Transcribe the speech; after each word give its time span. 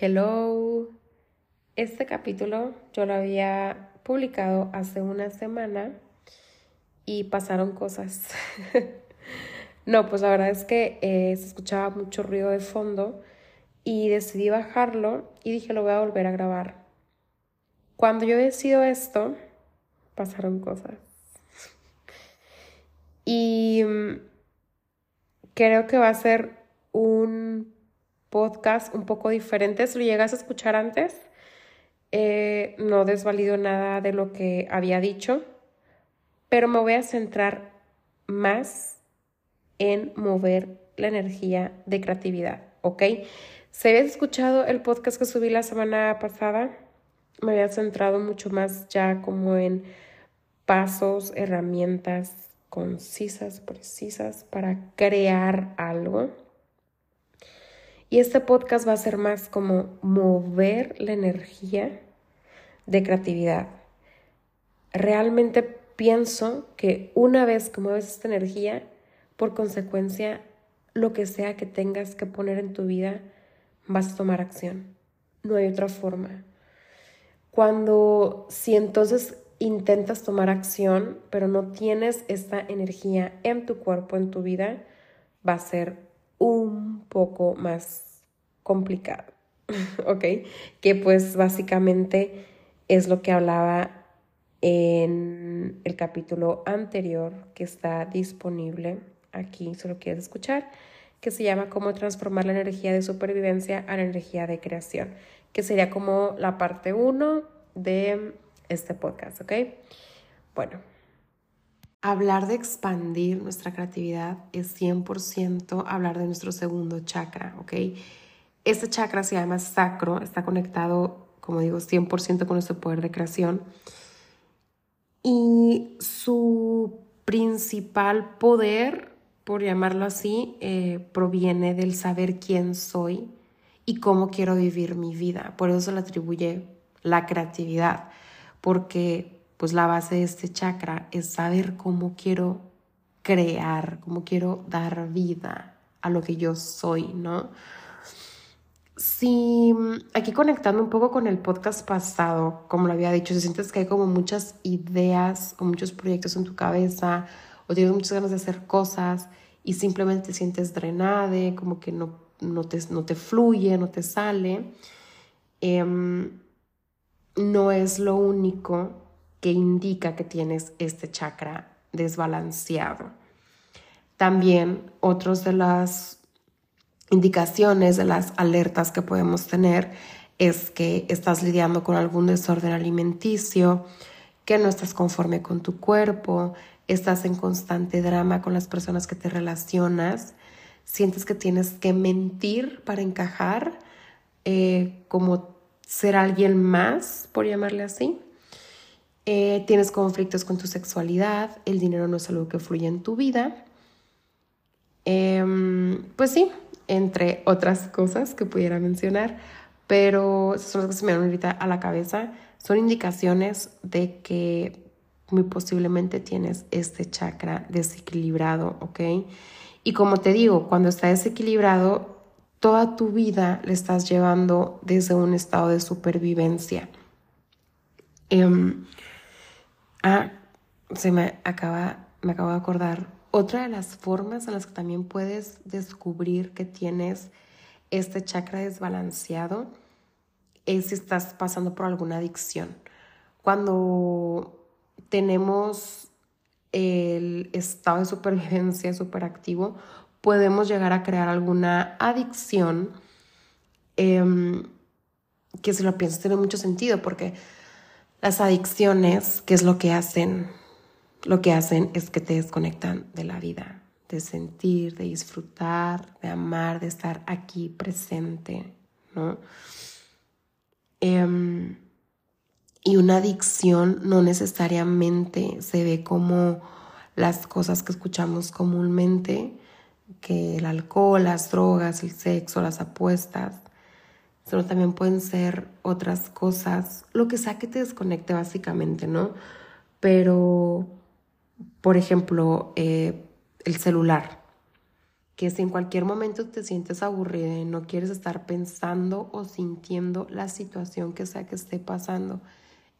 Hello. 0.00 0.88
Este 1.76 2.04
capítulo 2.04 2.74
yo 2.92 3.06
lo 3.06 3.14
había 3.14 3.90
publicado 4.02 4.68
hace 4.72 5.00
una 5.00 5.30
semana 5.30 5.92
y 7.06 7.24
pasaron 7.24 7.76
cosas. 7.76 8.28
no, 9.86 10.08
pues 10.08 10.22
la 10.22 10.30
verdad 10.30 10.50
es 10.50 10.64
que 10.64 10.98
eh, 11.00 11.36
se 11.36 11.46
escuchaba 11.46 11.90
mucho 11.90 12.24
ruido 12.24 12.50
de 12.50 12.58
fondo 12.58 13.22
y 13.84 14.08
decidí 14.08 14.50
bajarlo 14.50 15.32
y 15.44 15.52
dije 15.52 15.72
lo 15.72 15.84
voy 15.84 15.92
a 15.92 16.00
volver 16.00 16.26
a 16.26 16.32
grabar. 16.32 16.84
Cuando 17.94 18.24
yo 18.24 18.36
decido 18.36 18.82
esto, 18.82 19.36
pasaron 20.16 20.58
cosas. 20.58 20.96
Y 23.24 23.84
mm, 23.86 24.22
creo 25.54 25.86
que 25.86 25.98
va 25.98 26.08
a 26.08 26.14
ser 26.14 26.56
un 26.90 27.73
podcast 28.34 28.92
un 28.92 29.06
poco 29.06 29.28
diferente. 29.28 29.86
Si 29.86 29.96
lo 29.96 30.04
llegas 30.04 30.32
a 30.32 30.36
escuchar 30.36 30.74
antes, 30.74 31.20
eh, 32.10 32.74
no 32.78 33.04
desvalido 33.04 33.56
nada 33.56 34.00
de 34.00 34.12
lo 34.12 34.32
que 34.32 34.66
había 34.72 34.98
dicho, 34.98 35.44
pero 36.48 36.66
me 36.66 36.80
voy 36.80 36.94
a 36.94 37.04
centrar 37.04 37.70
más 38.26 38.98
en 39.78 40.12
mover 40.16 40.80
la 40.96 41.06
energía 41.06 41.70
de 41.86 42.00
creatividad, 42.00 42.64
¿ok? 42.82 43.04
Si 43.70 43.88
habías 43.88 44.06
escuchado 44.06 44.64
el 44.64 44.82
podcast 44.82 45.16
que 45.16 45.26
subí 45.26 45.48
la 45.48 45.62
semana 45.62 46.18
pasada, 46.20 46.76
me 47.40 47.52
había 47.52 47.68
centrado 47.68 48.18
mucho 48.18 48.50
más 48.50 48.88
ya 48.88 49.22
como 49.22 49.56
en 49.56 49.84
pasos, 50.66 51.32
herramientas 51.36 52.50
concisas, 52.68 53.60
precisas 53.60 54.42
para 54.42 54.90
crear 54.96 55.72
algo. 55.76 56.30
Y 58.14 58.20
este 58.20 58.38
podcast 58.38 58.86
va 58.86 58.92
a 58.92 58.96
ser 58.96 59.18
más 59.18 59.48
como 59.48 59.98
mover 60.00 60.94
la 61.00 61.14
energía 61.14 62.00
de 62.86 63.02
creatividad. 63.02 63.66
Realmente 64.92 65.64
pienso 65.64 66.68
que 66.76 67.10
una 67.16 67.44
vez 67.44 67.70
que 67.70 67.80
mueves 67.80 68.06
esta 68.06 68.28
energía, 68.28 68.84
por 69.36 69.56
consecuencia, 69.56 70.42
lo 70.92 71.12
que 71.12 71.26
sea 71.26 71.56
que 71.56 71.66
tengas 71.66 72.14
que 72.14 72.24
poner 72.24 72.60
en 72.60 72.72
tu 72.72 72.86
vida, 72.86 73.20
vas 73.88 74.12
a 74.12 74.16
tomar 74.16 74.40
acción. 74.40 74.94
No 75.42 75.56
hay 75.56 75.66
otra 75.66 75.88
forma. 75.88 76.44
Cuando 77.50 78.46
si 78.48 78.76
entonces 78.76 79.38
intentas 79.58 80.22
tomar 80.22 80.50
acción, 80.50 81.18
pero 81.30 81.48
no 81.48 81.72
tienes 81.72 82.24
esta 82.28 82.60
energía 82.60 83.32
en 83.42 83.66
tu 83.66 83.78
cuerpo, 83.78 84.16
en 84.16 84.30
tu 84.30 84.42
vida, 84.42 84.84
va 85.44 85.54
a 85.54 85.58
ser 85.58 86.13
un 86.38 87.04
poco 87.08 87.54
más 87.54 88.22
complicado. 88.62 89.32
¿Ok? 90.06 90.24
Que 90.80 90.94
pues 90.94 91.36
básicamente 91.36 92.44
es 92.88 93.08
lo 93.08 93.22
que 93.22 93.32
hablaba 93.32 94.04
en 94.60 95.80
el 95.84 95.96
capítulo 95.96 96.62
anterior 96.66 97.32
que 97.54 97.64
está 97.64 98.06
disponible 98.06 98.98
aquí, 99.32 99.74
si 99.74 99.88
lo 99.88 99.98
quieres 99.98 100.24
escuchar, 100.24 100.70
que 101.20 101.30
se 101.30 101.42
llama 101.42 101.68
Cómo 101.68 101.92
transformar 101.92 102.44
la 102.46 102.52
energía 102.52 102.92
de 102.92 103.02
supervivencia 103.02 103.84
a 103.86 103.96
la 103.96 104.02
energía 104.04 104.46
de 104.46 104.60
creación, 104.60 105.10
que 105.52 105.62
sería 105.62 105.90
como 105.90 106.34
la 106.38 106.56
parte 106.56 106.92
1 106.92 107.42
de 107.74 108.32
este 108.68 108.94
podcast, 108.94 109.40
¿ok? 109.40 109.52
Bueno, 110.54 110.80
hablar 112.10 112.46
de 112.46 112.54
expandir 112.54 113.42
nuestra 113.42 113.72
creatividad 113.72 114.38
es 114.52 114.80
100% 114.80 115.84
hablar 115.86 116.18
de 116.18 116.26
nuestro 116.26 116.52
segundo 116.52 117.00
chakra, 117.00 117.56
¿ok? 117.60 117.72
Este 118.64 118.88
chakra 118.88 119.22
se 119.24 119.34
llama 119.34 119.58
sacro, 119.58 120.20
está 120.20 120.44
conectado 120.44 121.24
como 121.44 121.60
digo, 121.60 121.78
100% 121.78 122.46
con 122.46 122.54
nuestro 122.54 122.80
poder 122.80 123.02
de 123.02 123.10
creación. 123.10 123.60
Y 125.22 125.98
su 126.00 127.00
principal 127.26 128.36
poder, 128.38 129.12
por 129.44 129.62
llamarlo 129.62 130.06
así, 130.06 130.56
eh, 130.60 131.06
proviene 131.12 131.74
del 131.74 131.94
saber 131.96 132.40
quién 132.40 132.74
soy 132.74 133.28
y 133.84 133.96
cómo 133.96 134.30
quiero 134.30 134.56
vivir 134.56 134.94
mi 134.94 135.14
vida. 135.14 135.52
Por 135.58 135.68
eso 135.68 135.82
se 135.82 135.92
le 135.92 136.00
atribuye 136.00 136.64
la 137.02 137.26
creatividad, 137.26 138.08
porque 138.62 139.33
pues 139.64 139.72
la 139.72 139.86
base 139.86 140.16
de 140.16 140.24
este 140.24 140.52
chakra 140.52 141.08
es 141.10 141.32
saber 141.32 141.78
cómo 141.78 142.16
quiero 142.22 142.60
crear, 143.22 143.98
cómo 144.00 144.22
quiero 144.22 144.62
dar 144.68 145.08
vida 145.10 145.78
a 146.02 146.10
lo 146.10 146.20
que 146.20 146.36
yo 146.36 146.54
soy, 146.54 147.14
¿no? 147.14 147.48
Si 148.94 149.74
aquí 150.12 150.32
conectando 150.32 150.82
un 150.82 150.90
poco 150.90 151.10
con 151.10 151.26
el 151.26 151.38
podcast 151.38 151.88
pasado, 151.88 152.66
como 152.68 152.88
lo 152.88 152.92
había 152.92 153.10
dicho, 153.10 153.32
si 153.32 153.40
sientes 153.40 153.72
que 153.72 153.78
hay 153.78 153.86
como 153.86 154.06
muchas 154.06 154.56
ideas 154.64 155.54
o 155.58 155.64
muchos 155.64 155.92
proyectos 155.92 156.36
en 156.36 156.44
tu 156.44 156.54
cabeza 156.54 157.26
o 157.66 157.74
tienes 157.74 157.94
muchas 157.94 158.12
ganas 158.12 158.28
de 158.28 158.36
hacer 158.36 158.66
cosas 158.66 159.30
y 159.62 159.72
simplemente 159.72 160.26
te 160.26 160.34
sientes 160.34 160.74
drenade, 160.74 161.54
como 161.54 161.80
que 161.80 161.90
no, 161.90 162.18
no, 162.42 162.64
te, 162.64 162.80
no 162.90 163.06
te 163.06 163.14
fluye, 163.14 163.78
no 163.78 163.88
te 163.88 164.02
sale, 164.02 164.74
em, 165.62 166.38
no 167.36 167.72
es 167.72 167.98
lo 167.98 168.16
único 168.16 169.03
que 169.44 169.52
indica 169.52 170.16
que 170.16 170.24
tienes 170.24 170.72
este 170.78 171.10
chakra 171.10 171.76
desbalanceado. 171.92 173.10
También 174.16 174.90
otros 175.00 175.44
de 175.44 175.52
las 175.52 176.18
indicaciones 177.10 177.98
de 177.98 178.06
las 178.06 178.32
alertas 178.38 178.90
que 178.90 179.02
podemos 179.02 179.46
tener 179.46 179.92
es 180.38 180.70
que 180.70 181.04
estás 181.10 181.42
lidiando 181.42 181.84
con 181.84 181.94
algún 181.94 182.26
desorden 182.26 182.72
alimenticio, 182.72 183.84
que 184.46 184.56
no 184.56 184.70
estás 184.70 184.94
conforme 184.94 185.42
con 185.42 185.60
tu 185.60 185.78
cuerpo, 185.78 186.54
estás 186.88 187.26
en 187.26 187.34
constante 187.34 188.00
drama 188.00 188.40
con 188.40 188.54
las 188.54 188.66
personas 188.66 189.06
que 189.06 189.14
te 189.14 189.28
relacionas, 189.28 190.32
sientes 190.86 191.26
que 191.26 191.34
tienes 191.34 191.72
que 191.72 191.92
mentir 191.92 192.82
para 192.82 193.02
encajar, 193.02 193.78
eh, 194.46 195.04
como 195.08 195.54
ser 195.86 196.16
alguien 196.16 196.62
más, 196.62 197.28
por 197.30 197.44
llamarle 197.44 197.82
así. 197.82 198.23
Eh, 199.26 199.64
tienes 199.66 199.90
conflictos 199.90 200.44
con 200.44 200.58
tu 200.58 200.66
sexualidad, 200.66 201.58
el 201.64 201.78
dinero 201.78 202.08
no 202.08 202.18
es 202.18 202.28
algo 202.28 202.48
que 202.48 202.58
fluye 202.58 202.86
en 202.86 203.02
tu 203.02 203.16
vida. 203.16 203.64
Em, 205.06 206.02
pues 206.16 206.30
sí, 206.30 206.50
entre 206.88 207.42
otras 207.46 207.88
cosas 207.88 208.34
que 208.34 208.44
pudiera 208.44 208.78
mencionar, 208.78 209.38
pero 209.86 210.54
esas 210.54 210.70
son 210.70 210.80
las 210.82 210.90
que 210.90 210.96
se 210.96 211.06
me 211.06 211.12
dan 211.12 211.22
ahorita 211.24 211.50
a 211.50 211.66
la 211.66 211.80
cabeza. 211.80 212.32
Son 212.58 212.78
indicaciones 212.78 213.70
de 213.82 214.20
que 214.20 214.84
muy 215.30 215.44
posiblemente 215.44 216.20
tienes 216.20 216.66
este 216.70 217.04
chakra 217.10 217.66
desequilibrado, 217.68 218.76
¿ok? 218.80 219.00
Y 219.84 219.92
como 219.92 220.18
te 220.18 220.32
digo, 220.32 220.68
cuando 220.68 220.88
está 220.88 221.08
desequilibrado, 221.08 222.14
toda 222.60 222.96
tu 222.96 223.08
vida 223.10 223.60
le 223.64 223.72
estás 223.72 224.08
llevando 224.08 224.80
desde 224.82 225.14
un 225.14 225.34
estado 225.34 225.68
de 225.68 225.80
supervivencia. 225.80 226.88
Em, 228.30 228.86
ah, 230.04 230.30
se 230.94 231.10
me 231.10 231.40
acaba, 231.42 232.06
me 232.22 232.32
acabo 232.32 232.50
de 232.50 232.56
acordar 232.56 233.08
otra 233.32 233.62
de 233.62 233.68
las 233.68 233.96
formas 233.96 234.46
en 234.46 234.54
las 234.54 234.66
que 234.66 234.74
también 234.74 235.02
puedes 235.02 235.58
descubrir 235.64 236.52
que 236.52 236.64
tienes 236.64 237.32
este 237.90 238.24
chakra 238.24 238.60
desbalanceado 238.60 239.66
es 240.66 240.86
si 240.86 240.94
estás 240.94 241.34
pasando 241.34 241.74
por 241.74 241.86
alguna 241.86 242.18
adicción. 242.18 242.76
Cuando 243.42 244.68
tenemos 245.08 246.12
el 246.70 247.50
estado 247.52 247.98
de 247.98 248.04
supervivencia 248.04 248.94
superactivo, 248.94 249.76
podemos 250.20 250.68
llegar 250.68 250.92
a 250.92 251.02
crear 251.02 251.28
alguna 251.28 251.96
adicción 251.98 252.90
em, 253.96 254.62
que 255.60 255.74
si 255.74 255.82
lo 255.82 255.98
piensas 255.98 256.20
tiene 256.20 256.36
mucho 256.36 256.56
sentido 256.56 257.02
porque 257.02 257.34
las 258.24 258.40
adicciones, 258.40 259.42
¿qué 259.46 259.54
es 259.54 259.62
lo 259.62 259.78
que 259.78 259.92
hacen? 259.92 260.48
lo 261.24 261.40
que 261.40 261.52
hacen 261.52 261.90
es 261.94 262.10
que 262.10 262.20
te 262.20 262.34
desconectan 262.34 263.06
de 263.14 263.24
la 263.24 263.40
vida, 263.40 263.82
de 264.08 264.20
sentir, 264.20 264.94
de 264.94 265.04
disfrutar, 265.04 266.18
de 266.20 266.28
amar, 266.28 266.80
de 266.80 266.86
estar 266.86 267.22
aquí 267.26 267.68
presente, 267.68 268.74
¿no? 269.14 269.38
Em, 271.00 271.78
y 272.82 272.96
una 272.96 273.16
adicción 273.16 274.00
no 274.04 274.22
necesariamente 274.22 275.62
se 275.62 275.84
ve 275.84 276.04
como 276.04 276.60
las 277.16 277.46
cosas 277.46 277.82
que 277.82 277.92
escuchamos 277.92 278.50
comúnmente, 278.52 279.58
que 280.20 280.56
el 280.56 280.66
alcohol, 280.66 281.24
las 281.24 281.50
drogas, 281.50 282.02
el 282.02 282.10
sexo, 282.10 282.60
las 282.60 282.80
apuestas, 282.80 283.54
sino 284.44 284.64
también 284.64 284.92
pueden 284.92 285.20
ser 285.20 285.68
otras 285.82 286.30
cosas, 286.30 287.04
lo 287.12 287.28
que 287.28 287.38
sea 287.38 287.58
que 287.58 287.66
te 287.66 287.78
desconecte 287.78 288.34
básicamente, 288.34 289.06
¿no? 289.06 289.30
Pero 290.00 290.86
por 291.80 291.96
ejemplo, 291.96 292.72
eh, 292.76 293.24
el 293.64 293.76
celular. 293.76 294.42
que 295.36 295.50
si 295.50 295.62
en 295.62 295.68
cualquier 295.68 296.04
momento 296.04 296.46
te 296.46 296.62
sientes 296.62 297.02
aburrida 297.02 297.58
y 297.58 297.64
no 297.64 297.82
quieres 297.82 298.08
estar 298.08 298.46
pensando 298.46 299.28
o 299.32 299.44
sintiendo 299.44 300.28
la 300.30 300.48
situación 300.48 301.12
que 301.12 301.26
sea 301.26 301.46
que 301.46 301.56
esté 301.56 301.80
pasando 301.80 302.40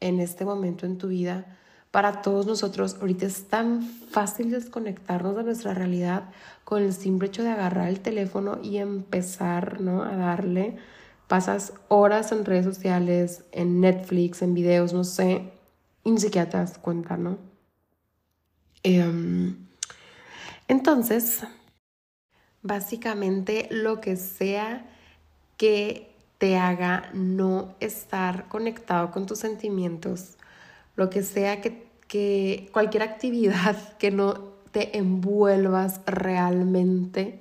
en 0.01 0.19
este 0.19 0.45
momento 0.45 0.85
en 0.85 0.99
tu 0.99 1.09
vida, 1.09 1.47
para 1.93 2.23
todos 2.23 2.45
nosotros 2.45 2.97
ahorita 3.01 3.27
es 3.27 3.45
tan 3.49 3.83
fácil 3.83 4.51
desconectarnos 4.51 5.37
de 5.37 5.45
nuestra 5.45 5.75
realidad 5.75 6.25
con 6.65 6.83
el 6.83 6.93
simple 6.93 7.29
hecho 7.29 7.45
de 7.45 7.51
agarrar 7.51 7.89
el 7.89 8.01
teléfono 8.01 8.59
y 8.63 8.79
empezar 8.79 9.81
¿no? 9.81 10.03
a 10.03 10.17
darle. 10.17 10.77
Pasas 11.29 11.73
horas 11.89 12.33
en 12.33 12.45
redes 12.45 12.65
sociales, 12.65 13.45
en 13.53 13.81
Netflix, 13.81 14.43
en 14.43 14.55
videos, 14.55 14.93
no 14.93 15.05
sé, 15.05 15.53
y 16.05 16.11
ni 16.11 16.21
siquiera 16.21 16.49
te 16.51 16.59
das 16.59 16.79
cuenta, 16.79 17.17
¿no? 17.17 17.39
Em, 18.83 19.57
entonces, 20.69 21.43
básicamente 22.63 23.69
lo 23.71 24.01
que 24.01 24.17
sea 24.17 24.87
que 25.57 26.15
te 26.39 26.57
haga 26.57 27.11
no 27.15 27.75
estar 27.81 28.49
conectado 28.49 29.11
con 29.11 29.27
tus 29.27 29.39
sentimientos, 29.39 30.37
lo 30.97 31.09
que 31.11 31.23
sea 31.23 31.61
que, 31.61 31.89
que 32.09 32.69
cualquier 32.73 33.03
actividad 33.03 33.77
que 33.99 34.11
no 34.11 34.55
te 34.73 34.99
envuelvas 34.99 36.01
realmente, 36.05 37.41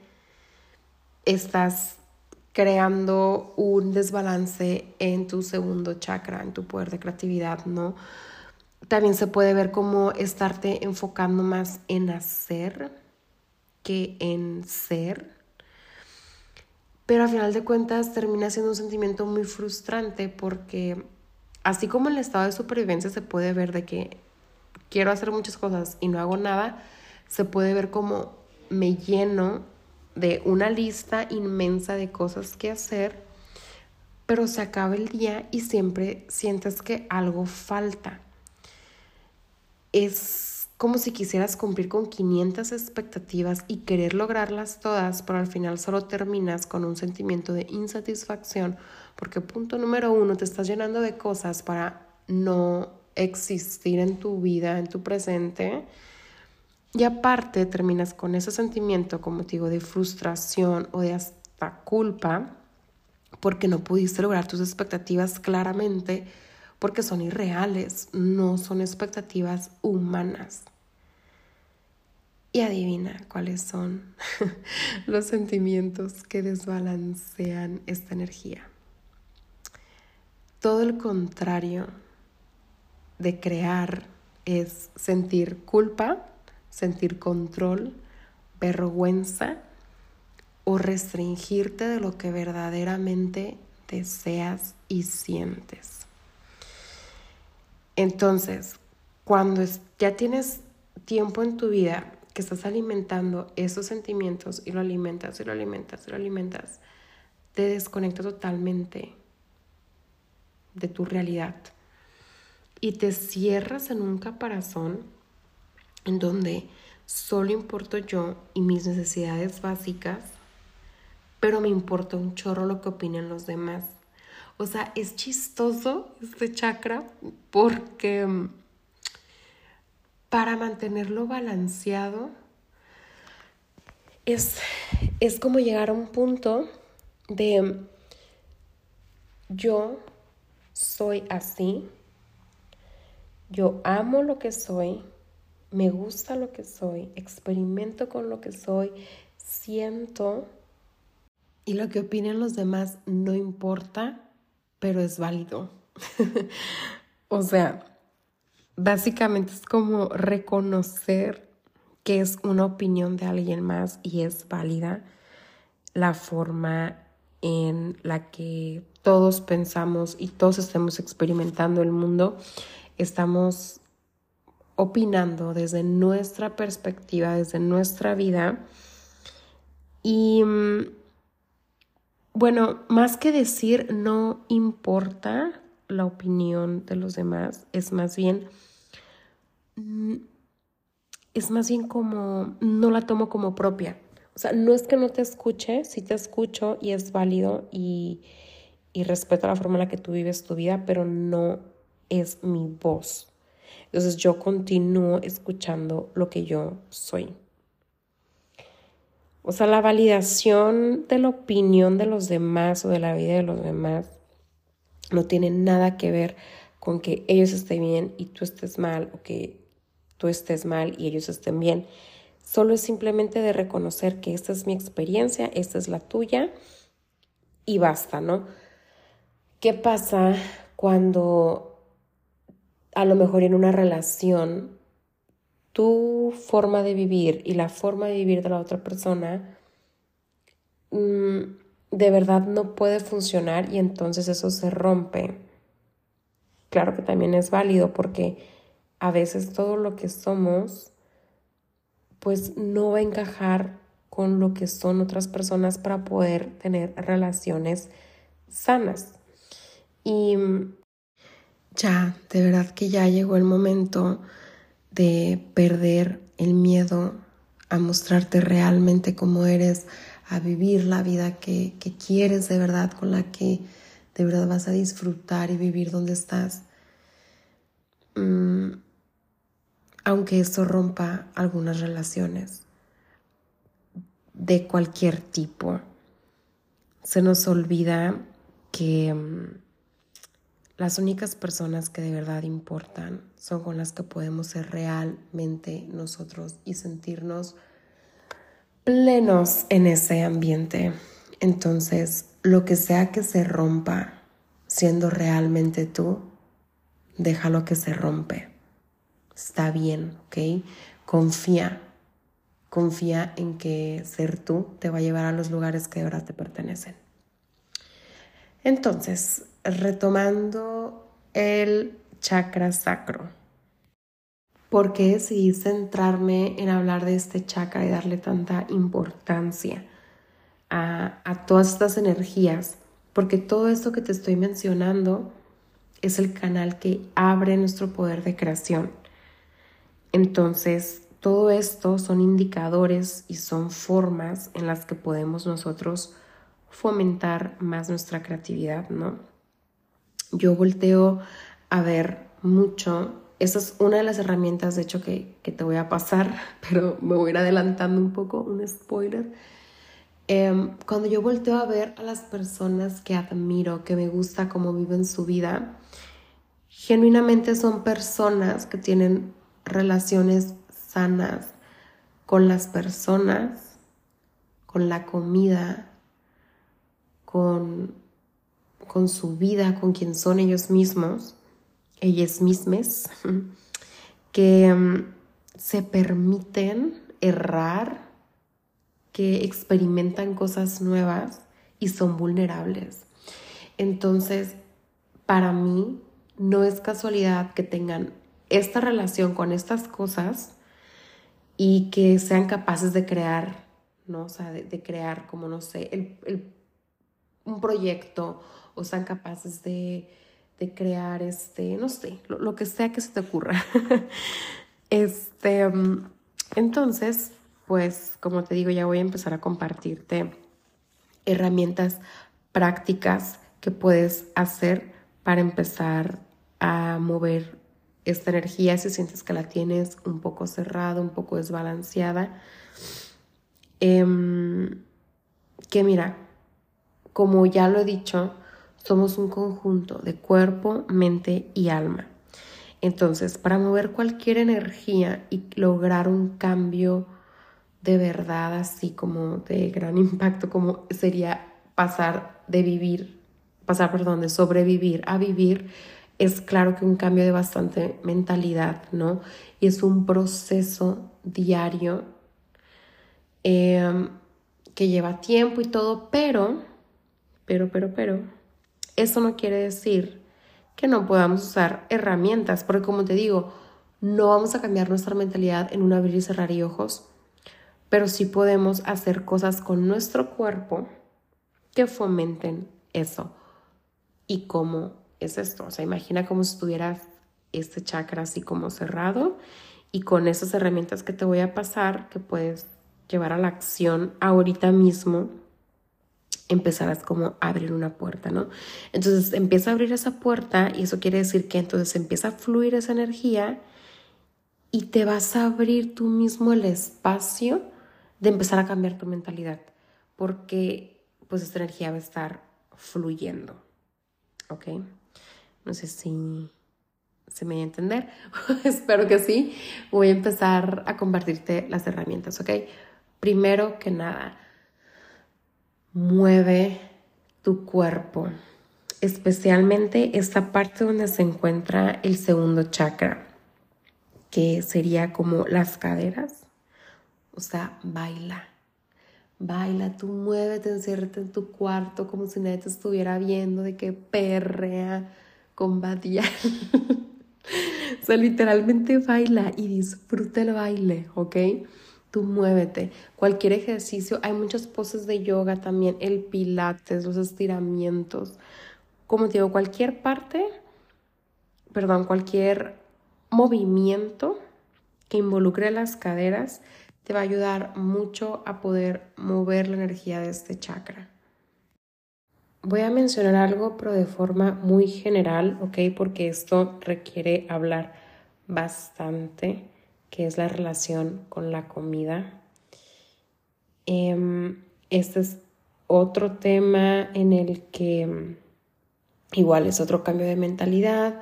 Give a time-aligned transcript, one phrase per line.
[1.26, 1.98] estás
[2.54, 7.96] creando un desbalance en tu segundo chakra, en tu poder de creatividad, ¿no?
[8.88, 12.92] También se puede ver como estarte enfocando más en hacer
[13.82, 15.32] que en ser.
[17.08, 21.04] Pero al final de cuentas termina siendo un sentimiento muy frustrante porque
[21.64, 24.18] así como en el estado de supervivencia se puede ver de que
[24.90, 26.84] quiero hacer muchas cosas y no hago nada,
[27.28, 28.36] se puede ver como
[28.70, 29.73] me lleno
[30.16, 33.24] de una lista inmensa de cosas que hacer,
[34.26, 38.22] pero se acaba el día y siempre sientes que algo falta.
[39.92, 45.80] Es como si quisieras cumplir con 500 expectativas y querer lograrlas todas, pero al final
[45.80, 48.78] solo terminas con un sentimiento de insatisfacción,
[49.16, 54.80] porque punto número uno, te estás llenando de cosas para no existir en tu vida,
[54.80, 55.86] en tu presente.
[56.94, 62.56] Y aparte terminas con ese sentimiento, como te digo, de frustración o de hasta culpa,
[63.40, 66.28] porque no pudiste lograr tus expectativas claramente
[66.78, 70.64] porque son irreales, no son expectativas humanas.
[72.52, 74.04] Y adivina cuáles son
[75.08, 78.68] los sentimientos que desbalancean esta energía.
[80.60, 81.88] Todo el contrario
[83.18, 84.06] de crear
[84.46, 86.33] es sentir culpa,
[86.74, 87.94] sentir control,
[88.60, 89.58] vergüenza
[90.64, 96.08] o restringirte de lo que verdaderamente deseas y sientes.
[97.96, 98.78] Entonces,
[99.24, 99.64] cuando
[100.00, 100.62] ya tienes
[101.06, 106.08] tiempo en tu vida que estás alimentando esos sentimientos y lo alimentas y lo alimentas
[106.08, 106.80] y lo alimentas,
[107.54, 109.14] te desconecta totalmente
[110.74, 111.56] de tu realidad
[112.82, 115.14] y te cierras en un caparazón
[116.06, 116.68] en donde
[117.06, 120.20] solo importo yo y mis necesidades básicas,
[121.40, 123.86] pero me importa un chorro lo que opinen los demás.
[124.58, 127.04] O sea, es chistoso este chakra
[127.52, 128.50] porque mm,
[130.30, 132.30] para mantenerlo balanceado
[134.26, 134.58] es,
[135.20, 136.70] es como llegar a un punto
[137.28, 137.88] de mm,
[139.50, 140.00] yo
[140.74, 141.88] soy así,
[143.50, 145.04] yo amo lo que soy,
[145.74, 148.92] me gusta lo que soy, experimento con lo que soy,
[149.38, 150.48] siento
[151.66, 154.24] y lo que opinen los demás no importa
[154.84, 155.70] pero es válido.
[157.30, 157.86] o sea,
[158.76, 161.50] básicamente es como reconocer
[162.04, 165.06] que es una opinión de alguien más y es válida
[165.94, 166.98] la forma
[167.42, 172.38] en la que todos pensamos y todos estamos experimentando el mundo,
[172.98, 173.80] estamos
[174.76, 178.66] opinando desde nuestra perspectiva, desde nuestra vida.
[180.02, 180.88] Y mm,
[182.34, 188.48] bueno, más que decir no importa la opinión de los demás, es más bien,
[189.76, 190.16] mm,
[191.34, 193.98] es más bien como, no la tomo como propia.
[194.36, 198.22] O sea, no es que no te escuche, sí te escucho y es válido y,
[198.92, 201.60] y respeto la forma en la que tú vives tu vida, pero no
[202.10, 203.33] es mi voz.
[203.86, 207.34] Entonces yo continúo escuchando lo que yo soy.
[209.44, 213.44] O sea, la validación de la opinión de los demás o de la vida de
[213.44, 214.10] los demás
[215.12, 216.36] no tiene nada que ver
[216.80, 219.58] con que ellos estén bien y tú estés mal o que
[220.18, 221.86] tú estés mal y ellos estén bien.
[222.44, 226.52] Solo es simplemente de reconocer que esta es mi experiencia, esta es la tuya
[227.66, 228.48] y basta, ¿no?
[229.60, 230.36] ¿Qué pasa
[230.76, 231.73] cuando
[232.96, 234.78] a lo mejor en una relación
[235.72, 239.58] tu forma de vivir y la forma de vivir de la otra persona
[240.92, 241.42] mm,
[241.92, 245.38] de verdad no puede funcionar y entonces eso se rompe.
[246.70, 248.38] Claro que también es válido porque
[249.00, 250.92] a veces todo lo que somos
[252.20, 253.78] pues no va a encajar
[254.10, 257.90] con lo que son otras personas para poder tener relaciones
[258.48, 259.20] sanas.
[260.04, 260.38] Y
[261.76, 264.22] ya, de verdad que ya llegó el momento
[264.92, 267.16] de perder el miedo
[267.70, 269.88] a mostrarte realmente como eres,
[270.30, 271.74] a vivir la vida que,
[272.06, 273.62] quieres de verdad, con la que
[274.16, 276.64] de verdad vas a disfrutar y vivir donde estás.
[278.16, 278.74] Mm,
[280.06, 282.62] aunque eso rompa algunas relaciones
[284.34, 285.80] de cualquier tipo.
[287.04, 288.16] Se nos olvida
[288.72, 289.58] que mm,
[290.78, 296.56] las únicas personas que de verdad importan son con las que podemos ser realmente nosotros
[296.66, 297.56] y sentirnos
[298.84, 300.94] plenos en ese ambiente.
[301.40, 304.22] Entonces, lo que sea que se rompa
[304.68, 306.20] siendo realmente tú,
[307.18, 308.50] déjalo que se rompe.
[309.36, 310.66] Está bien, ¿ok?
[311.06, 311.82] Confía.
[312.70, 316.34] Confía en que ser tú te va a llevar a los lugares que ahora te
[316.34, 316.96] pertenecen.
[318.64, 323.30] Entonces, retomando el chakra sacro.
[324.70, 329.86] ¿Por qué decidí centrarme en hablar de este chakra y darle tanta importancia
[330.70, 332.78] a, a todas estas energías?
[333.14, 335.32] Porque todo esto que te estoy mencionando
[336.02, 338.92] es el canal que abre nuestro poder de creación.
[340.12, 346.16] Entonces, todo esto son indicadores y son formas en las que podemos nosotros
[346.70, 349.33] fomentar más nuestra creatividad, ¿no?
[350.34, 351.20] Yo volteo
[351.70, 355.90] a ver mucho, esa es una de las herramientas, de hecho, que, te voy a
[355.90, 356.36] pasar,
[356.70, 359.32] pero me voy a ir adelantando un poco, un spoiler.
[360.28, 364.74] Em, cuando yo volteo a ver a las personas que admiro, que me gusta cómo
[364.74, 365.78] viven su vida,
[366.70, 369.34] genuinamente son personas que tienen
[369.66, 371.48] relaciones sanas
[372.26, 373.78] con las personas,
[374.66, 375.92] con la comida,
[377.26, 378.03] con,
[378.88, 381.36] con su vida, con quien son ellos mismos,
[382.00, 383.10] ellas mismas,
[384.32, 385.14] que mm,
[385.58, 388.10] se permiten errar,
[389.12, 391.42] que experimentan cosas nuevas
[391.80, 393.04] y son vulnerables.
[393.78, 394.56] Entonces,
[395.26, 396.02] para mí,
[396.38, 398.14] no es casualidad que tengan
[398.50, 400.54] esta relación con estas cosas
[401.58, 403.66] y que sean capaces de crear,
[404.08, 404.26] ¿no?
[404.26, 406.18] O sea, de, crear como, no sé,
[407.46, 408.42] un proyecto
[408.76, 410.10] o sean capaces de,
[410.76, 413.66] crear, este, no sé, lo, que sea que se te ocurra.
[414.90, 415.70] este,
[416.56, 417.32] entonces,
[417.68, 420.32] pues, como te digo, ya voy a empezar a compartirte
[421.26, 422.00] herramientas
[422.54, 426.20] prácticas que puedes hacer para empezar
[426.60, 427.58] a mover
[428.06, 432.42] esta energía, si sientes que la tienes un poco cerrada, un poco desbalanceada,
[433.80, 434.82] em,
[435.70, 436.18] que mira,
[437.14, 438.34] como ya lo he dicho,
[438.84, 442.08] somos un conjunto de cuerpo, mente y alma.
[442.82, 447.06] Entonces, para mover cualquier energía y lograr un cambio
[447.82, 453.20] de verdad, así como de gran impacto, como sería pasar de vivir,
[453.66, 455.70] pasar, perdón, de sobrevivir a vivir,
[456.20, 459.22] es claro que un cambio de bastante mentalidad, ¿no?
[459.60, 462.04] Y es un proceso diario
[463.44, 464.10] em,
[464.76, 466.62] que lleva tiempo y todo, pero,
[467.46, 468.20] pero, pero, pero,
[468.96, 470.22] eso no quiere decir
[470.76, 473.54] que no podamos usar herramientas, porque como te digo,
[474.02, 477.06] no vamos a cambiar nuestra mentalidad en un abrir y cerrar y ojos,
[477.90, 480.88] pero sí podemos hacer cosas con nuestro cuerpo
[481.74, 483.32] que fomenten eso.
[484.28, 485.66] ¿Y cómo es esto.
[485.66, 487.02] O sea, imagina como si estuvieras
[487.52, 489.38] este chakra así como cerrado
[489.92, 492.68] y con esas herramientas que te voy a pasar, que puedes
[493.08, 495.30] llevar a la acción ahorita mismo,
[496.50, 498.50] empezarás como a abrir una puerta, ¿no?
[498.92, 502.76] Entonces empieza a abrir esa puerta y eso quiere decir que entonces empieza a fluir
[502.76, 503.62] esa energía
[504.72, 507.62] y te vas a abrir tú mismo el espacio
[508.20, 509.62] de empezar a cambiar tu mentalidad,
[510.16, 512.44] porque pues esta energía va a estar
[512.76, 513.56] fluyendo,
[514.50, 514.68] ¿ok?
[515.66, 516.50] No sé si
[517.28, 518.10] se me va a entender.
[518.64, 519.56] Espero que sí.
[519.92, 522.50] Voy a empezar a compartirte las herramientas, ¿ok?
[523.20, 524.38] Primero que nada,
[525.94, 526.80] mueve
[527.44, 528.30] tu cuerpo,
[529.02, 533.28] especialmente esta parte donde se encuentra el segundo chakra,
[534.32, 536.46] que sería como las caderas.
[537.36, 538.48] O sea, baila.
[539.40, 543.92] Baila, tú muévete, enciérrate en tu cuarto como si nadie te estuviera viendo, de que
[543.92, 545.14] perrea
[545.54, 546.24] combatía.
[548.02, 551.36] o sea, literalmente baila y disfruta el baile, ¿ok?
[552.14, 552.92] Tú muévete.
[553.16, 558.34] Cualquier ejercicio, hay muchas poses de yoga también, el pilates, los estiramientos.
[559.08, 560.46] Como te digo, cualquier parte,
[561.74, 562.76] perdón, cualquier
[563.32, 564.38] movimiento
[565.10, 566.62] que involucre las caderas
[567.04, 571.10] te va a ayudar mucho a poder mover la energía de este chakra.
[572.62, 575.96] Voy a mencionar algo, pero de forma muy general, ¿ok?
[575.98, 577.96] Porque esto requiere hablar
[578.46, 579.73] bastante,
[580.14, 582.40] que es la relación con la comida.
[583.88, 585.40] Em, este es
[585.88, 588.38] otro tema en el que
[589.34, 591.20] igual es otro cambio de mentalidad.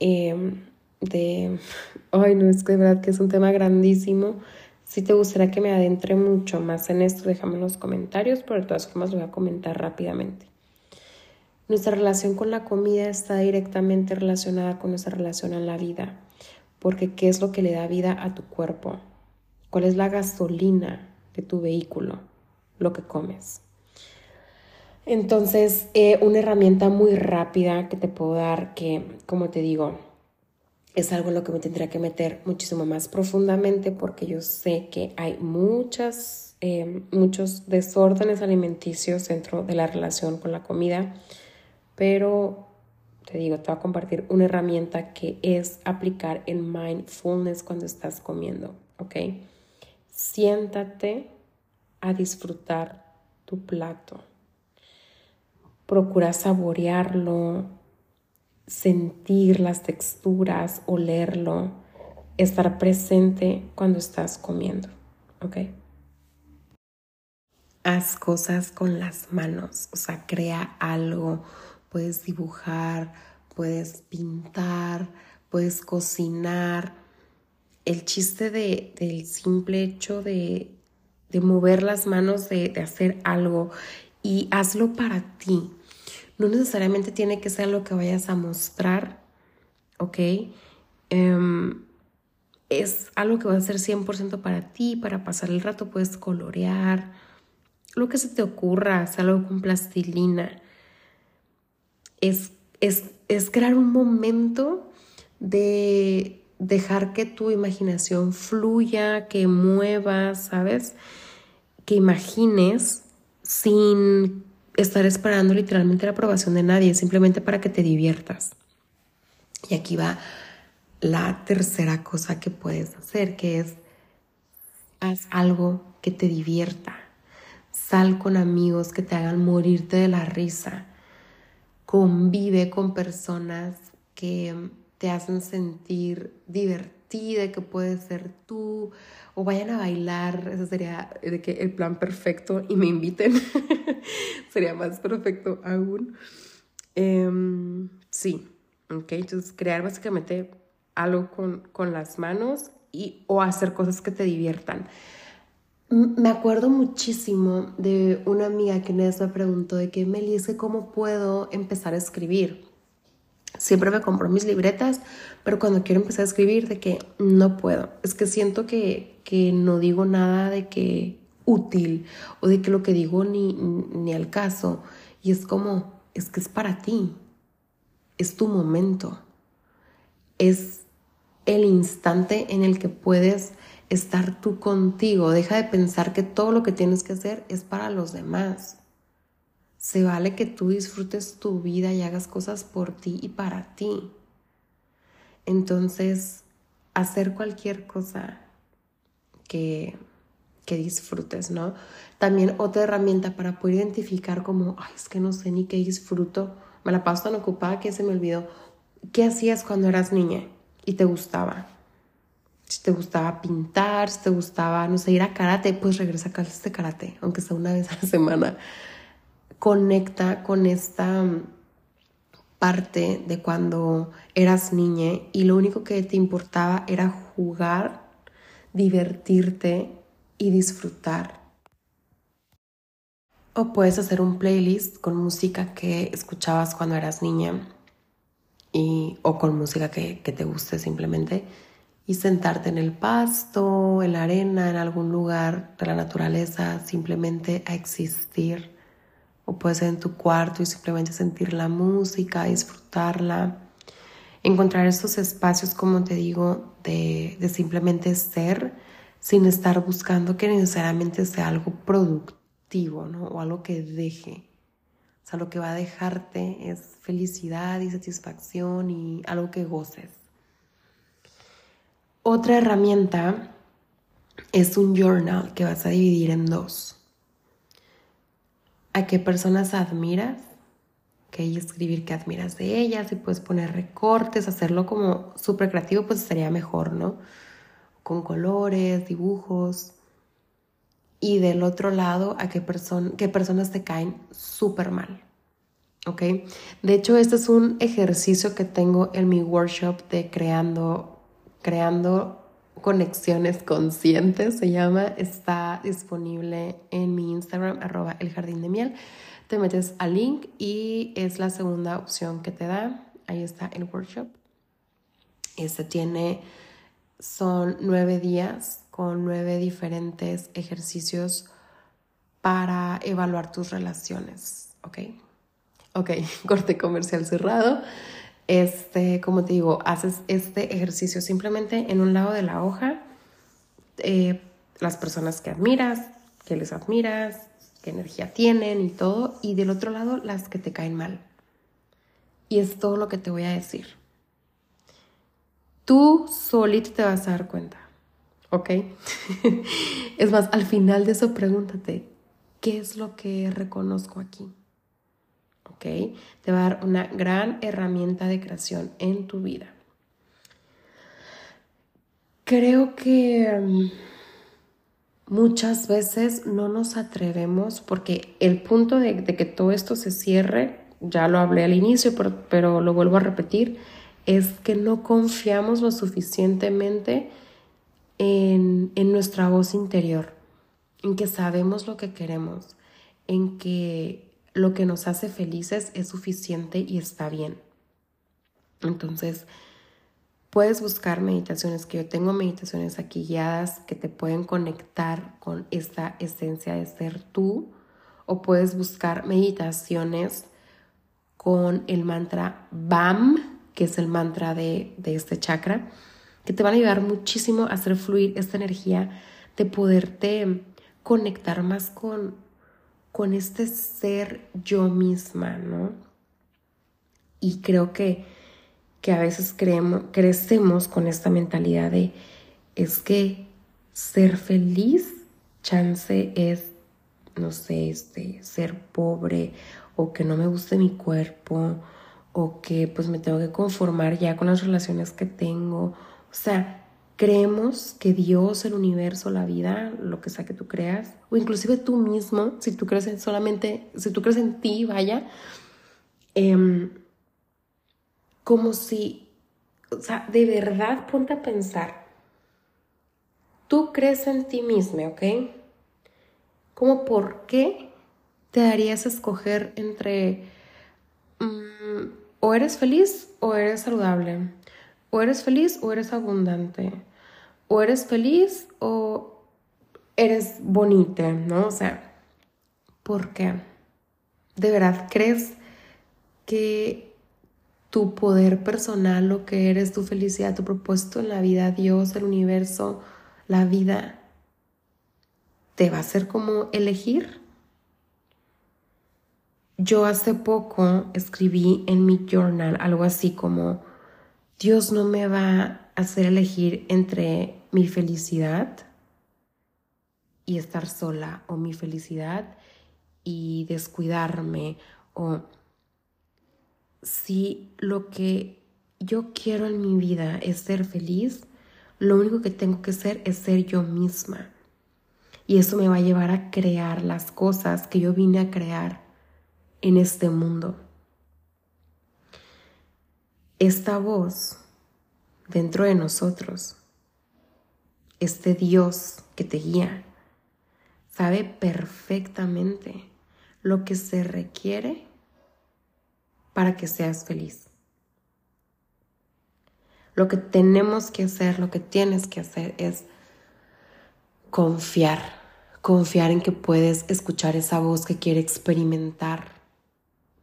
[0.00, 0.64] Em,
[1.00, 1.60] de,
[2.10, 4.40] ay, no, es que de verdad que es un tema grandísimo
[4.84, 8.60] si te gustaría que me adentre mucho más en esto, déjame en los comentarios, pero
[8.60, 10.44] de todas formas lo voy a comentar rápidamente.
[11.66, 16.20] Nuestra relación con la comida está directamente relacionada con nuestra relación a la vida,
[16.82, 18.98] porque ¿qué es lo que le da vida a tu cuerpo?
[19.70, 22.18] ¿Cuál es la gasolina de tu vehículo?
[22.80, 23.60] Lo que comes.
[25.06, 29.96] Entonces, eh, una herramienta muy rápida que te puedo dar, que como te digo,
[30.96, 34.88] es algo en lo que me tendría que meter muchísimo más profundamente porque yo sé
[34.90, 41.14] que hay muchas, eh, muchos desórdenes alimenticios dentro de la relación con la comida,
[41.94, 42.71] pero
[43.32, 48.20] te digo, te voy a compartir una herramienta que es aplicar en mindfulness cuando estás
[48.20, 49.16] comiendo, ¿ok?
[50.10, 51.30] Siéntate
[52.02, 53.06] a disfrutar
[53.46, 54.20] tu plato.
[55.86, 57.64] Procura saborearlo,
[58.66, 61.70] sentir las texturas, olerlo,
[62.36, 64.90] estar presente cuando estás comiendo,
[65.40, 65.56] ¿ok?
[67.82, 71.42] Haz cosas con las manos, o sea, crea algo,
[71.92, 73.12] puedes dibujar,
[73.54, 75.08] puedes pintar,
[75.50, 76.94] puedes cocinar.
[77.84, 80.74] El chiste de, del simple hecho de,
[81.28, 83.70] de mover las manos, de, de hacer algo
[84.22, 85.70] y hazlo para ti
[86.42, 89.22] no necesariamente tiene que ser lo que vayas a mostrar,
[89.98, 90.18] ¿ok?
[91.10, 91.82] Em,
[92.68, 97.12] es algo que va a ser 100% para ti, para pasar el rato, puedes colorear,
[97.94, 100.60] lo que se te ocurra, hacer algo con plastilina.
[102.22, 104.90] Es, es, es crear un momento
[105.38, 110.94] de dejar que tu imaginación fluya, que muevas, ¿sabes?
[111.84, 113.02] Que imagines
[113.42, 114.44] sin
[114.76, 118.52] estar esperando literalmente la aprobación de nadie, simplemente para que te diviertas.
[119.68, 120.18] Y aquí va
[121.00, 123.74] la tercera cosa que puedes hacer, que es
[125.00, 126.96] haz algo que te divierta.
[127.72, 130.86] Sal con amigos que te hagan morirte de la risa.
[131.92, 133.76] Convive con personas
[134.14, 134.54] que
[134.96, 138.92] te hacen sentir divertida, que puedes ser tú,
[139.34, 143.34] o vayan a bailar, ese sería de que el plan perfecto y me inviten,
[144.50, 146.16] sería más perfecto aún.
[146.94, 148.48] Em, sí,
[148.88, 150.50] ok, entonces crear básicamente
[150.94, 154.88] algo con, con las manos y, o hacer cosas que te diviertan.
[155.92, 160.90] Me acuerdo muchísimo de una amiga que una vez me preguntó de que, Meli, ¿cómo
[160.90, 162.64] puedo empezar a escribir?
[163.58, 165.02] Siempre me compro mis libretas,
[165.44, 167.90] pero cuando quiero empezar a escribir, de que no puedo.
[168.02, 172.06] Es que siento que, que no digo nada de que útil
[172.40, 174.82] o de que lo que digo ni, ni al caso.
[175.22, 177.14] Y es como, es que es para ti.
[178.16, 179.18] Es tu momento.
[180.38, 180.84] Es
[181.44, 183.52] el instante en el que puedes
[183.92, 185.30] estar tú contigo.
[185.30, 188.78] Deja de pensar que todo lo que tienes que hacer es para los demás.
[189.76, 194.10] Se vale que tú disfrutes tu vida y hagas cosas por ti y para ti.
[195.44, 196.44] Entonces,
[196.94, 198.40] hacer cualquier cosa
[199.48, 199.98] que,
[200.64, 201.74] que disfrutes, ¿no?
[202.18, 206.54] También otra herramienta para poder identificar como, ay, es que no sé ni qué disfruto,
[206.84, 208.48] me la paso tan ocupada que se me olvidó.
[209.12, 210.46] ¿Qué hacías cuando eras niña
[210.86, 211.71] y te gustaba?
[212.72, 216.32] Si te gustaba pintar, si te gustaba, no sé, ir a karate, pues regresa a
[216.32, 218.56] clases de karate, aunque sea una vez a la semana
[219.58, 221.24] conecta con esta
[222.58, 228.10] parte de cuando eras niña y lo único que te importaba era jugar,
[228.72, 229.92] divertirte
[230.38, 231.42] y disfrutar.
[233.54, 237.68] O puedes hacer un playlist con música que escuchabas cuando eras niña
[238.72, 241.44] y, o con música que te guste simplemente
[242.06, 247.62] y sentarte en el pasto, en la arena, en algún lugar de la naturaleza, simplemente
[247.66, 248.72] a existir
[249.44, 253.58] o puede ser en tu cuarto y simplemente sentir la música, disfrutarla.
[254.42, 258.74] Encontrar estos espacios, como te digo, de, simplemente ser,
[259.20, 263.26] sin estar buscando que necesariamente sea algo productivo, ¿no?
[263.28, 264.48] O algo que deje.
[265.24, 270.21] O sea, lo que va a dejarte es felicidad y satisfacción y algo que goces.
[272.24, 273.52] Otra herramienta
[274.52, 276.96] es un journal que vas a dividir en dos.
[278.92, 280.40] ¿A qué personas admiras?
[281.32, 286.06] Que hay escribir qué admiras de ellas y puedes poner recortes, hacerlo como súper creativo,
[286.06, 287.16] pues sería mejor, ¿no?
[288.04, 289.94] Con colores, dibujos.
[291.18, 292.62] Y del otro lado, a qué,
[293.16, 295.22] qué personas te caen súper mal.
[296.06, 296.22] ¿Ok?
[296.82, 301.11] De hecho, este es un ejercicio que tengo en mi workshop de creando,
[301.62, 302.42] creando
[302.80, 308.94] Conexiones Conscientes, se llama, está disponible en mi Instagram, arroba el jardín de miel.
[309.46, 313.06] Te metes al link y es la segunda opción que te da.
[313.26, 314.26] Ahí está el workshop.
[315.56, 316.40] Este tiene,
[317.18, 321.46] son nueve días con nueve diferentes ejercicios
[322.40, 324.98] para evaluar tus relaciones, ¿ok?
[325.94, 326.10] Ok,
[326.46, 327.82] corte comercial cerrado.
[328.48, 333.02] Este, como te digo, haces este ejercicio simplemente en un lado de la hoja,
[333.98, 334.40] eh,
[334.80, 336.00] las personas que admiras,
[336.44, 337.46] que les admiras,
[337.82, 341.20] qué energía tienen y todo, y del otro lado las que te caen mal.
[342.48, 343.86] Y es todo lo que te voy a decir.
[345.84, 347.78] Tú solito te vas a dar cuenta,
[348.50, 348.70] ¿ok?
[350.18, 352.08] es más, al final de eso pregúntate,
[352.60, 354.52] ¿qué es lo que reconozco aquí?
[355.82, 359.66] Te va a dar una gran herramienta de creación en tu vida.
[362.44, 363.90] Creo que mm,
[365.26, 371.26] muchas veces no nos atrevemos porque el punto de, que todo esto se cierre, ya
[371.26, 373.78] lo hablé al inicio, pero, pero lo vuelvo a repetir,
[374.24, 377.28] es que no confiamos lo suficientemente
[378.18, 380.32] en, en, nuestra voz interior,
[381.02, 382.76] en que sabemos lo que queremos,
[383.26, 387.56] en que lo que nos hace felices es suficiente y está bien.
[388.82, 389.46] Entonces,
[390.50, 396.16] puedes buscar meditaciones, que yo tengo meditaciones aquí guiadas que te pueden conectar con esta
[396.18, 397.72] esencia de ser tú,
[398.26, 400.44] o puedes buscar meditaciones
[401.36, 405.90] con el mantra BAM, que es el mantra de, de este chakra,
[406.44, 409.22] que te van a ayudar muchísimo a hacer fluir esta energía
[409.56, 410.62] de poderte
[411.02, 412.34] conectar más con
[413.12, 415.92] con este ser yo misma, ¿no?
[417.40, 418.24] Y creo que,
[419.00, 422.12] que a veces creemos, crecemos con esta mentalidad de,
[422.74, 423.46] es que
[423.92, 425.12] ser feliz,
[425.62, 426.70] chance es,
[427.36, 429.52] no sé, este, ser pobre
[429.96, 431.76] o que no me guste mi cuerpo
[432.32, 435.84] o que pues me tengo que conformar ya con las relaciones que tengo.
[435.84, 436.81] O sea,
[437.22, 441.76] creemos que Dios, el universo, la vida, lo que sea que tú creas, o inclusive
[441.76, 445.30] tú mismo, si tú crees en solamente, si tú crees en ti, vaya,
[446.34, 446.90] em,
[448.42, 449.28] como si,
[449.92, 452.06] o sea, de verdad ponte a pensar,
[453.68, 455.22] tú crees en ti mismo, ¿ok?
[456.74, 457.90] ¿Cómo por qué
[458.50, 460.42] te darías a escoger entre
[461.38, 462.02] mm,
[462.40, 464.40] o eres feliz o eres saludable?
[465.10, 467.11] O eres feliz o eres abundante.
[467.74, 469.46] O eres feliz o
[470.18, 471.68] eres bonita, ¿no?
[471.68, 472.12] O sea,
[473.02, 473.54] ¿por qué?
[474.56, 475.54] ¿De verdad crees
[476.44, 477.14] que
[477.88, 482.24] tu poder personal, lo que eres, tu felicidad, tu propósito en la vida, Dios, el
[482.24, 483.00] universo,
[483.48, 484.20] la vida,
[485.74, 487.40] te va a hacer como elegir?
[489.78, 493.80] Yo hace poco escribí en mi journal algo así como
[494.60, 498.86] Dios no me va a hacer elegir entre mi felicidad
[500.46, 502.56] y estar sola o mi felicidad
[503.24, 504.78] y descuidarme
[505.14, 505.40] o
[507.02, 508.62] si lo que
[509.00, 511.46] yo quiero en mi vida es ser feliz,
[511.98, 514.50] lo único que tengo que ser es ser yo misma.
[515.48, 519.02] Y eso me va a llevar a crear las cosas que yo vine a crear
[519.80, 520.76] en este mundo
[523.66, 524.58] esta voz
[525.46, 526.78] dentro de nosotros,
[528.22, 530.04] este Dios que te guía,
[531.10, 533.04] sabe perfectamente
[533.62, 535.08] lo que se requiere
[536.52, 537.66] para que seas feliz.
[540.14, 543.04] Lo que tenemos que hacer, lo que tienes que hacer es
[544.50, 545.40] confiar,
[545.80, 549.60] confiar en que puedes escuchar esa voz que quiere experimentar,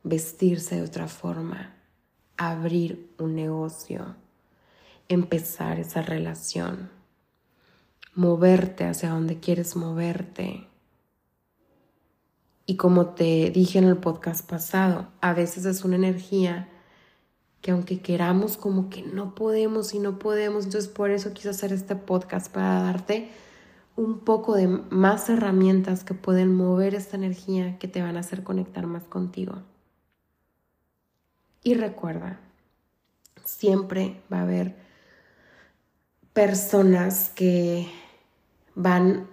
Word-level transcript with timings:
vestirse 0.03 0.75
de 0.75 0.81
otra 0.81 1.07
forma, 1.07 1.75
abrir 2.35 3.13
un 3.19 3.35
negocio, 3.35 4.17
empezar 5.07 5.79
esa 5.79 6.01
relación 6.01 6.98
moverte 8.13 8.85
hacia 8.85 9.09
donde 9.09 9.39
quieres 9.39 9.75
moverte. 9.75 10.67
Y 12.65 12.77
como 12.77 13.07
te 13.07 13.49
dije 13.49 13.79
en 13.79 13.85
el 13.85 13.97
podcast 13.97 14.47
pasado, 14.47 15.07
a 15.21 15.33
veces 15.33 15.65
es 15.65 15.83
una 15.83 15.95
energía 15.95 16.69
que 17.61 17.71
aunque 17.71 17.99
queramos 17.99 18.57
como 18.57 18.89
que 18.89 19.01
no 19.01 19.35
podemos 19.35 19.93
y 19.93 19.99
no 19.99 20.19
podemos, 20.19 20.65
entonces 20.65 20.89
por 20.89 21.11
eso 21.11 21.33
quise 21.33 21.49
hacer 21.49 21.73
este 21.73 21.95
podcast 21.95 22.51
para 22.51 22.81
darte 22.81 23.29
un 23.95 24.19
poco 24.19 24.55
de 24.55 24.67
más 24.67 25.29
herramientas 25.29 26.03
que 26.03 26.13
pueden 26.13 26.55
mover 26.55 26.95
esta 26.95 27.17
energía 27.17 27.77
que 27.79 27.87
te 27.89 28.01
van 28.01 28.15
a 28.15 28.21
hacer 28.21 28.43
conectar 28.43 28.87
más 28.87 29.03
contigo. 29.03 29.63
Y 31.63 31.73
recuerda, 31.73 32.39
siempre 33.43 34.21
va 34.31 34.39
a 34.39 34.43
haber 34.43 34.88
personas 36.33 37.31
que 37.35 37.87
van 38.75 39.27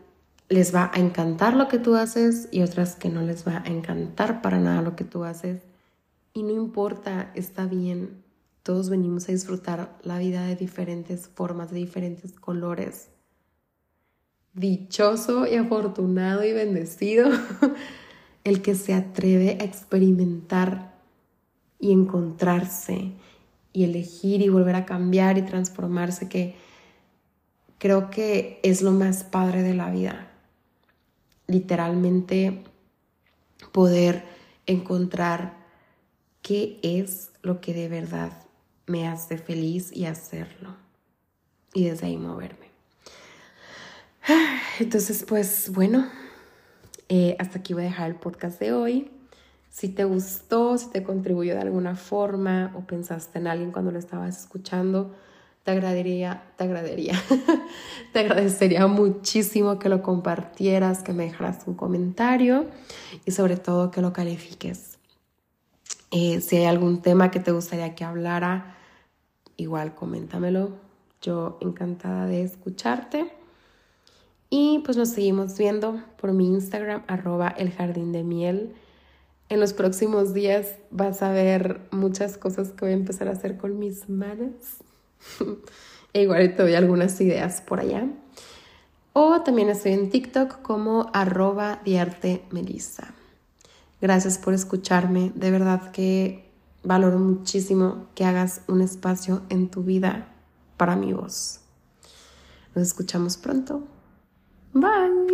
les 0.49 0.75
va 0.75 0.91
a 0.95 1.01
encantar 1.01 1.55
lo 1.55 1.69
que 1.69 1.79
tú 1.79 1.97
haces 1.97 2.49
y 2.53 2.63
otras 2.63 2.95
que 2.95 3.09
no 3.09 3.23
les 3.23 3.47
va 3.47 3.63
a 3.65 3.69
encantar 3.69 4.43
para 4.43 4.59
nada 4.59 4.83
lo 4.83 4.95
que 4.95 5.05
tú 5.05 5.25
haces. 5.25 5.63
Y 6.35 6.43
no 6.43 6.53
importa, 6.53 7.33
está 7.35 7.67
bien. 7.67 8.23
Todos 8.63 8.91
venimos 8.91 9.29
a 9.29 9.33
disfrutar 9.33 9.99
la 10.03 10.19
vida 10.19 10.47
de 10.47 10.55
diferentes 10.55 11.29
formas, 11.29 11.71
de 11.71 11.79
diferentes 11.79 12.33
colores. 12.33 13.09
Dichoso 14.53 15.47
y 15.47 15.57
afortunado 15.57 16.45
y 16.45 16.53
bendecido 16.53 17.29
el 18.45 18.63
que 18.63 18.75
se 18.75 18.95
atreve 18.95 19.59
a 19.61 19.65
experimentar 19.65 20.95
y 21.79 21.93
encontrarse 21.93 23.13
y 23.73 23.85
elegir 23.85 24.41
y 24.43 24.49
volver 24.49 24.77
a 24.77 24.87
cambiar 24.87 25.37
y 25.39 25.43
transformarse, 25.43 26.29
que 26.29 26.55
creo 27.79 28.11
que 28.11 28.61
es 28.63 28.83
lo 28.83 28.93
más 28.93 29.25
padre 29.25 29.63
de 29.63 29.75
la 29.75 29.91
vida 29.91 30.27
literalmente 31.47 32.65
poder 33.73 34.25
encontrar 34.67 35.55
qué 36.43 36.79
es 36.83 37.31
lo 37.43 37.61
que 37.61 37.73
de 37.73 37.89
verdad 37.89 38.33
me 38.87 39.09
hace 39.09 39.39
feliz 39.39 39.91
y 39.93 40.07
hacerlo. 40.07 40.77
Y 41.73 41.85
desde 41.85 42.07
ahí 42.07 42.17
moverme. 42.17 42.71
Entonces, 44.81 45.25
pues 45.29 45.71
bueno, 45.73 46.07
eh, 47.09 47.37
hasta 47.39 47.59
aquí 47.59 47.75
voy 47.75 47.85
a 47.85 47.87
dejar 47.87 48.11
el 48.11 48.17
podcast 48.17 48.59
de 48.61 48.73
hoy. 48.73 49.11
Si 49.71 49.89
te 49.89 50.05
gustó, 50.05 50.79
si 50.79 50.91
te 50.91 51.03
contribuyó 51.03 51.55
de 51.55 51.61
alguna 51.61 51.97
forma 51.97 52.73
o 52.75 52.87
pensaste 52.87 53.39
en 53.39 53.47
alguien 53.47 53.73
cuando 53.73 53.91
lo 53.91 53.99
estabas 53.99 54.41
escuchando, 54.41 55.15
te 55.67 55.73
agradecería, 55.73 56.45
te 56.57 56.63
agradecería, 56.63 57.21
te 58.13 58.21
agradecería 58.21 58.87
muchísimo 58.87 59.81
que 59.81 59.89
lo 59.89 60.01
compartieras, 60.01 61.03
que 61.03 61.13
me 61.13 61.25
dejaras 61.25 61.67
un 61.67 61.75
comentario 61.75 62.67
y 63.25 63.33
sobre 63.33 63.57
todo 63.57 63.91
que 63.91 64.01
lo 64.01 64.13
califiques. 64.13 64.97
Eh, 66.13 66.41
si 66.41 66.59
hay 66.59 66.67
algún 66.67 67.03
tema 67.03 67.33
que 67.33 67.41
te 67.41 67.51
gustaría 67.51 67.97
que 67.97 68.05
hablara, 68.05 68.77
igual 69.57 69.97
coméntamelo. 69.97 70.71
Yo 71.21 71.59
encantada 71.61 72.27
de 72.27 72.45
escucharte. 72.45 73.33
Y 74.49 74.83
pues 74.85 74.97
nos 74.97 75.09
seguimos 75.09 75.59
viendo 75.59 76.01
por 76.17 76.33
mi 76.33 76.47
Instagram, 76.47 77.03
arroba 77.09 77.49
el 77.49 77.73
jardín 77.73 78.13
de 78.13 78.23
miel. 78.23 78.77
En 79.49 79.59
los 79.59 79.73
próximos 79.73 80.33
días 80.33 80.77
vas 80.93 81.25
a 81.25 81.33
ver 81.33 81.81
muchas 81.91 82.39
cosas 82.39 82.71
que 82.71 82.85
voy 82.85 82.93
a 82.93 82.97
empezar 82.97 83.27
a 83.27 83.33
hacer 83.33 83.57
con 83.57 83.81
mis 83.81 84.09
manos. 84.09 84.55
e 86.13 86.23
igual 86.23 86.55
te 86.55 86.63
doy 86.63 86.75
algunas 86.75 87.21
ideas 87.21 87.61
por 87.61 87.81
allá. 87.81 88.07
O 89.13 89.41
también 89.43 89.71
estoy 89.71 89.93
en 89.93 90.11
TikTok 90.11 90.61
como 90.63 91.11
arroba 91.15 91.81
melissa. 92.51 93.15
Gracias 94.01 94.37
por 94.37 94.53
escucharme. 94.53 95.33
De 95.35 95.51
verdad 95.51 95.91
que 95.91 96.51
valoro 96.85 97.19
muchísimo 97.19 98.09
que 98.15 98.25
hagas 98.25 98.61
un 98.69 98.83
espacio 98.83 99.43
en 99.49 99.71
tu 99.71 99.83
vida 99.83 100.29
para 100.77 100.97
mi 100.97 101.13
voz. 101.13 101.61
Nos 102.75 102.89
escuchamos 102.89 103.39
pronto. 103.39 103.83
Bye. 104.75 105.26